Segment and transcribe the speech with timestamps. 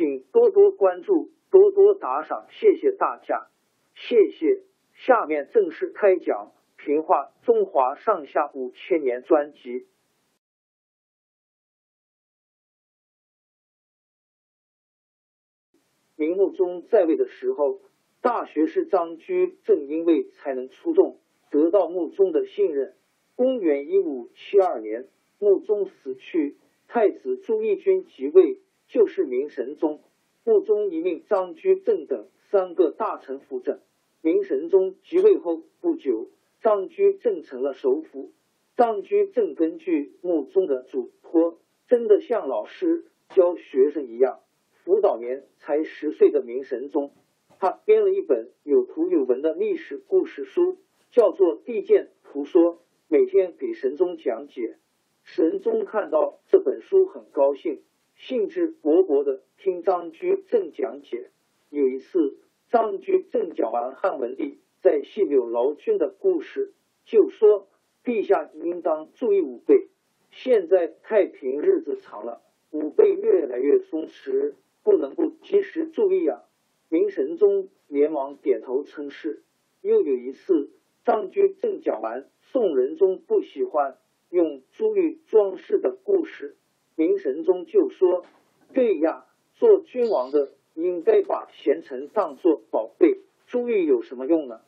[0.00, 3.50] 请多多关注，多多打赏，谢谢大家，
[3.92, 4.62] 谢谢。
[4.94, 9.86] 下面正式开讲《评话中华上下五千年》专辑。
[16.16, 17.82] 明穆宗在位的时候，
[18.22, 21.20] 大学士张居正因为才能出众，
[21.50, 22.96] 得到穆宗的信任。
[23.36, 26.56] 公元一五七二年，穆宗死去，
[26.88, 28.62] 太子朱翊钧即位。
[28.90, 30.00] 就是明神宗，
[30.44, 33.78] 穆宗一命张居正等三个大臣辅政。
[34.20, 36.28] 明神宗即位后不久，
[36.60, 38.32] 张居正成了首辅。
[38.76, 44.40] 张居正根据穆宗的嘱托，真的像老师教学生一样
[44.72, 47.12] 辅导年才十岁的明神宗。
[47.60, 50.78] 他编了一本有图有文的历史故事书，
[51.12, 54.78] 叫做《地鉴图说》，每天给神宗讲解。
[55.22, 57.82] 神宗看到这本书很高兴。
[58.20, 61.30] 兴致勃勃的听张居正讲解。
[61.70, 62.36] 有一次，
[62.68, 66.74] 张居正讲完汉文帝在细柳劳军的故事，
[67.06, 67.66] 就说
[68.04, 69.88] ：“陛下应当注意武备。
[70.30, 76.42] 现在太平日子长了，武备越来越松弛，不能不及时注意啊。”
[76.90, 79.42] 明神宗连忙点头称是。
[79.80, 80.70] 又有一次，
[81.06, 83.96] 张居正讲完宋仁宗不喜欢
[84.28, 86.58] 用珠玉装饰的故事。
[87.00, 88.26] 明神宗就说
[88.74, 89.24] ：“对呀，
[89.54, 94.60] 做君王的应该把贤臣当作宝贝，朱玉有什么用呢？”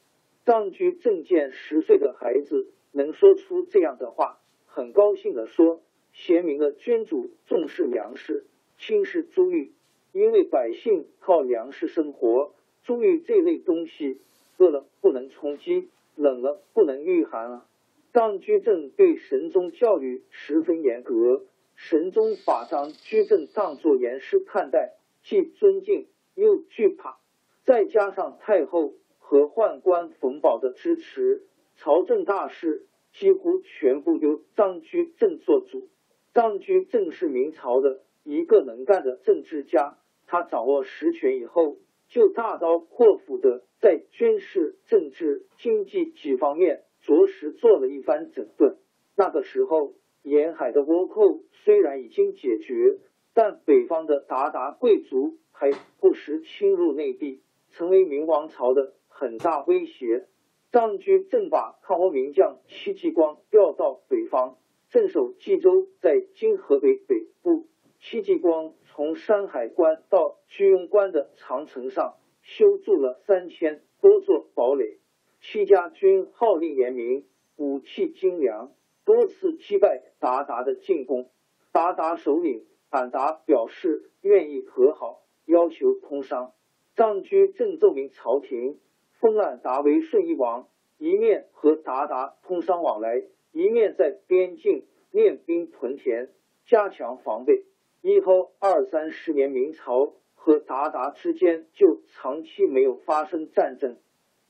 [0.47, 5.83] 张居正见十岁的孩子能说出这样的话，很高兴的说
[6.15, 8.47] ：“贤明的君主重视粮食，
[8.79, 9.71] 轻视朱玉，
[10.13, 14.23] 因为百姓靠粮食生活，朱玉这类东西
[14.57, 17.67] 饿了不能充饥，冷了不能御寒啊。”
[18.15, 21.43] 张居正对神宗教育十分严格。
[21.75, 27.19] 神宗把张居正当作严师看待，既尊敬又惧怕。
[27.65, 31.47] 再加上太后和宦官冯保的支持，
[31.77, 35.89] 朝政大事几乎全部由张居正做主。
[36.35, 41.79] 张居正是明朝的一个能干的政治家，他掌握实权以后，
[42.09, 48.79] 就大刀阔斧的在军事、政治、经济几方面着实做了一番整顿。
[49.17, 49.95] 那个时候。
[50.23, 52.99] 沿海的倭寇虽然已经解决，
[53.35, 60.27] 但北方的鞑靼贵族还不时侵入内地，成为明王朝的很大威胁。
[60.71, 64.57] 张居正把抗倭名将戚继光调到北方
[64.89, 67.67] 镇守冀州，在今河北北部。
[68.01, 74.99] 戚继光从山海关到居庸关的长城上修筑了三千多座堡垒。
[75.41, 77.25] 戚家军号令严明，
[77.57, 78.73] 武器精良。
[79.13, 81.29] 多次击败鞑靼的进攻，
[81.71, 86.55] 鞑靼首领俺答表示愿意和好，要求通商。
[86.97, 88.81] 张居正奏明朝廷，
[89.21, 90.67] 封俺答为顺义王，
[90.97, 93.23] 一面和鞑靼通商往来，
[93.53, 96.31] 一面在边境练兵屯田，
[96.65, 97.67] 加强防备。
[98.01, 103.99] 以后二三十年，明朝和鞑靼之间就长期没有发生战争，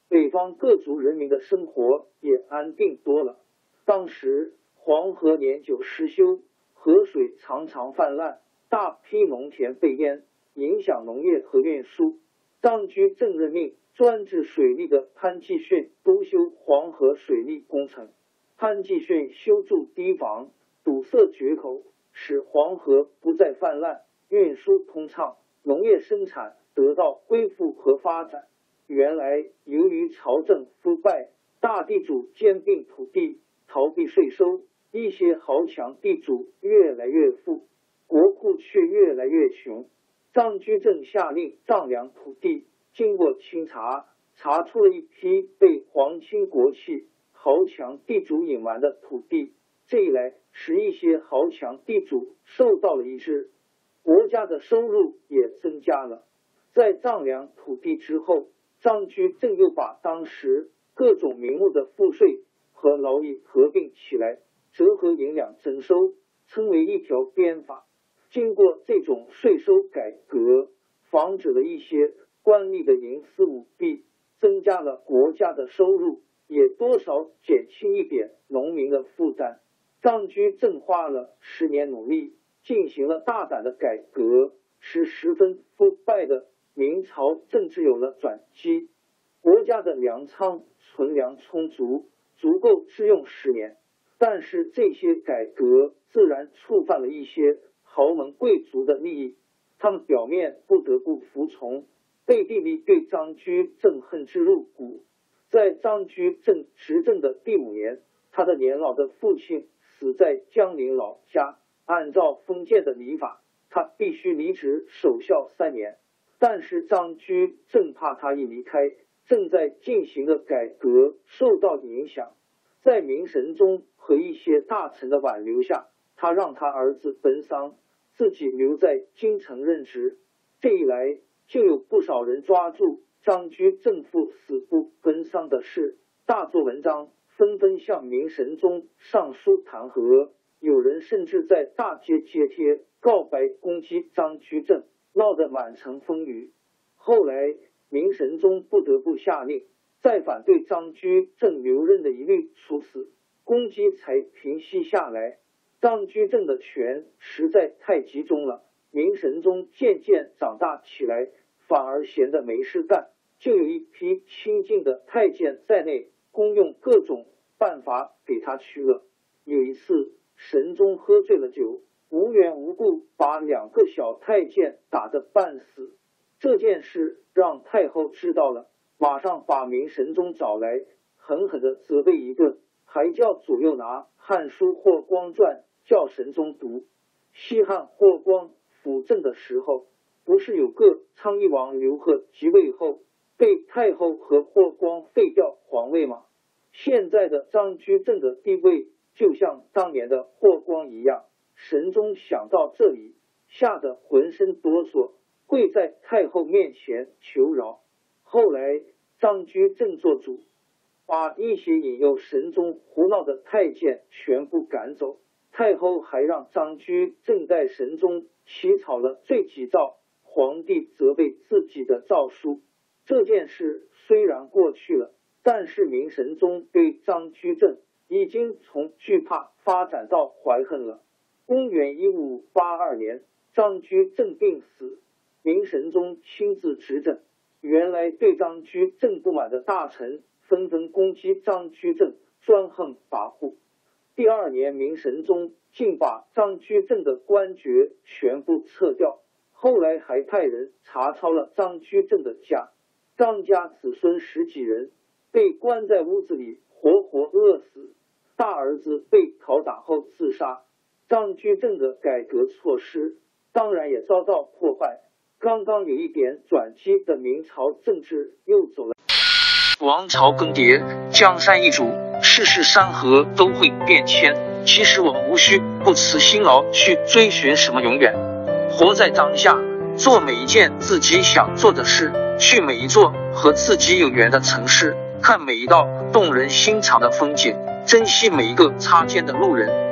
[0.08, 3.40] 北方各族人民的生活也安定多了。
[3.84, 6.40] 当时黄河年久失修，
[6.72, 10.24] 河水常常泛滥，大批农田被淹，
[10.54, 12.18] 影响农业和运输。
[12.60, 18.08] 张居正任命专治水利的潘继训督修黄河水利工程。
[18.56, 20.50] 潘继训修筑堤防，
[20.84, 21.82] 堵塞决口，
[22.12, 28.44] 使黄河不再泛滥，运输通畅，农业生产得到恢复和发展。
[28.86, 31.30] 原来由于朝政腐败，
[31.60, 33.40] 大地主兼并土地，
[33.72, 34.60] 逃避税收，
[34.90, 37.62] 一些豪强地主越来越富，
[38.06, 39.88] 国库却越来越穷。
[40.34, 44.04] 张居正下令丈量土地，经过清查，
[44.34, 49.54] 查出了一批被皇亲国戚、豪强地主隐瞒的土地。
[49.86, 53.48] 这一来，使一些豪强地主受到了抑制，
[54.02, 56.26] 国家的收入也增加了。
[56.74, 58.48] 在丈量土地之后，
[58.80, 62.40] 张居正又把当时各种名目的赋税
[62.82, 64.40] 和劳役合并起来，
[64.72, 66.14] 折合银两征收，
[66.48, 67.86] 称为一条鞭法。
[68.28, 72.12] 经过这种税收改革，防止了一些
[72.42, 74.04] 官吏的营私舞弊，
[74.40, 79.60] 增加了国家的收入，也多少减轻一点农民的负担。
[80.00, 88.88] 张居正花了十年努力，进行了大胆的改革，使十分腐败的明朝政治有了转机，
[89.40, 92.08] 国家的粮仓存粮充足，
[92.42, 93.78] 足够吃用十年。
[94.18, 97.58] 但是这些改革自然触犯了一些。
[97.94, 99.36] 豪门贵族的利益，
[99.78, 101.84] 他们表面不得不服从，
[102.24, 105.04] 背地里对张居正恨之入骨。
[105.50, 108.00] 在张居正执政的第五年，
[108.30, 111.58] 他的年老的父亲死在江宁老家。
[111.84, 115.98] 按照封建的礼法，他必须离职守孝三年。
[116.42, 118.90] 但是张居正怕他一离开，
[119.26, 122.32] 正在进行的改革受到影响，
[122.80, 125.86] 在明神宗和一些大臣的挽留下，
[126.16, 127.76] 他让他儿子奔丧。
[128.14, 130.18] 自己留在京城任职，
[130.60, 135.96] 这一来就有不少人抓住张居正父死不奔丧的事，
[136.26, 140.30] 大做文章，纷纷向明神宗上书弹劾。
[140.58, 146.52] 有人甚至在大街揭贴告白攻击张居正，闹得满城风雨。
[146.94, 147.56] 后来
[147.88, 149.64] 明神宗不得不下令，
[150.00, 153.10] 再反对张居正留任的一律处死，
[153.44, 155.38] 攻击才平息下来。
[155.80, 161.28] 张居正的权实在太集中了，明神宗渐渐长大起来，
[161.66, 167.26] 反而闲得没事干，就有一批亲近的太监在内，公用各种
[167.58, 169.02] 办法给他驱乐。
[169.44, 171.82] 有一次，神宗喝醉了酒，
[172.12, 175.96] 无缘无故把两个小太监打得半死。
[176.38, 178.68] 这件事让太后知道了，
[178.98, 180.84] 马上把明神宗找来，
[181.16, 185.56] 狠狠的责备一顿，还叫左右拿《汉书·霍光传》。
[185.84, 186.84] 叫神宗读。
[187.32, 188.50] 西汉霍光
[188.82, 189.86] 辅政的时候，
[190.24, 193.00] 不是有个昌邑王刘贺即位后
[193.36, 196.22] 被太后和霍光废掉皇位吗？
[196.70, 198.86] 现在的张居正的地位
[199.16, 201.24] 就像当年的霍光一样。
[201.68, 203.14] 神宗想到这里，
[203.46, 205.12] 吓得浑身哆嗦，
[205.46, 207.80] 跪在太后面前求饶。
[208.22, 208.82] 后来
[209.20, 210.40] 张居正做主，
[211.06, 215.20] 把一些引诱神宗胡闹的太监全部赶走。
[215.52, 222.60] 太后还让张居正代神宗起草了罪己诏，皇帝责备自己的诏书。
[223.04, 225.14] 这件事虽然过去了，
[225.44, 227.78] 但是明神宗对张居正
[228.08, 231.04] 已经从惧怕发展到怀恨了。
[231.52, 233.20] 公元一五八二年，
[233.52, 234.98] 张居正病死，
[235.42, 237.20] 明神宗亲自执政。
[237.60, 243.52] 原来对张居正不满的大臣纷纷攻击张居正，专横跋扈。
[244.16, 252.70] 第二年，明神宗竟把张居正的官爵全部撤掉，后来还派人查抄了张居正的家，
[253.18, 254.90] 张家子孙十几人
[255.30, 257.92] 被关在屋子里，活活饿死。
[258.38, 260.62] 大儿子被拷打后自杀。
[261.12, 263.16] 张居正的改革措施
[263.52, 265.00] 当然也遭到破坏。
[265.38, 268.94] 刚刚有一点转机的明朝政治又走了。
[269.80, 271.84] 王朝更迭，江山易主。
[272.22, 278.14] 世事山河都会变迁，其实我们无需不辞辛劳去追寻什么永远，
[278.70, 279.58] 活在当下，
[279.94, 287.54] 做每一件自己想做的事，去每一座和自己有缘的城市，看每一道动人心肠的风景，
[287.84, 289.91] 珍惜每一个擦肩的路人。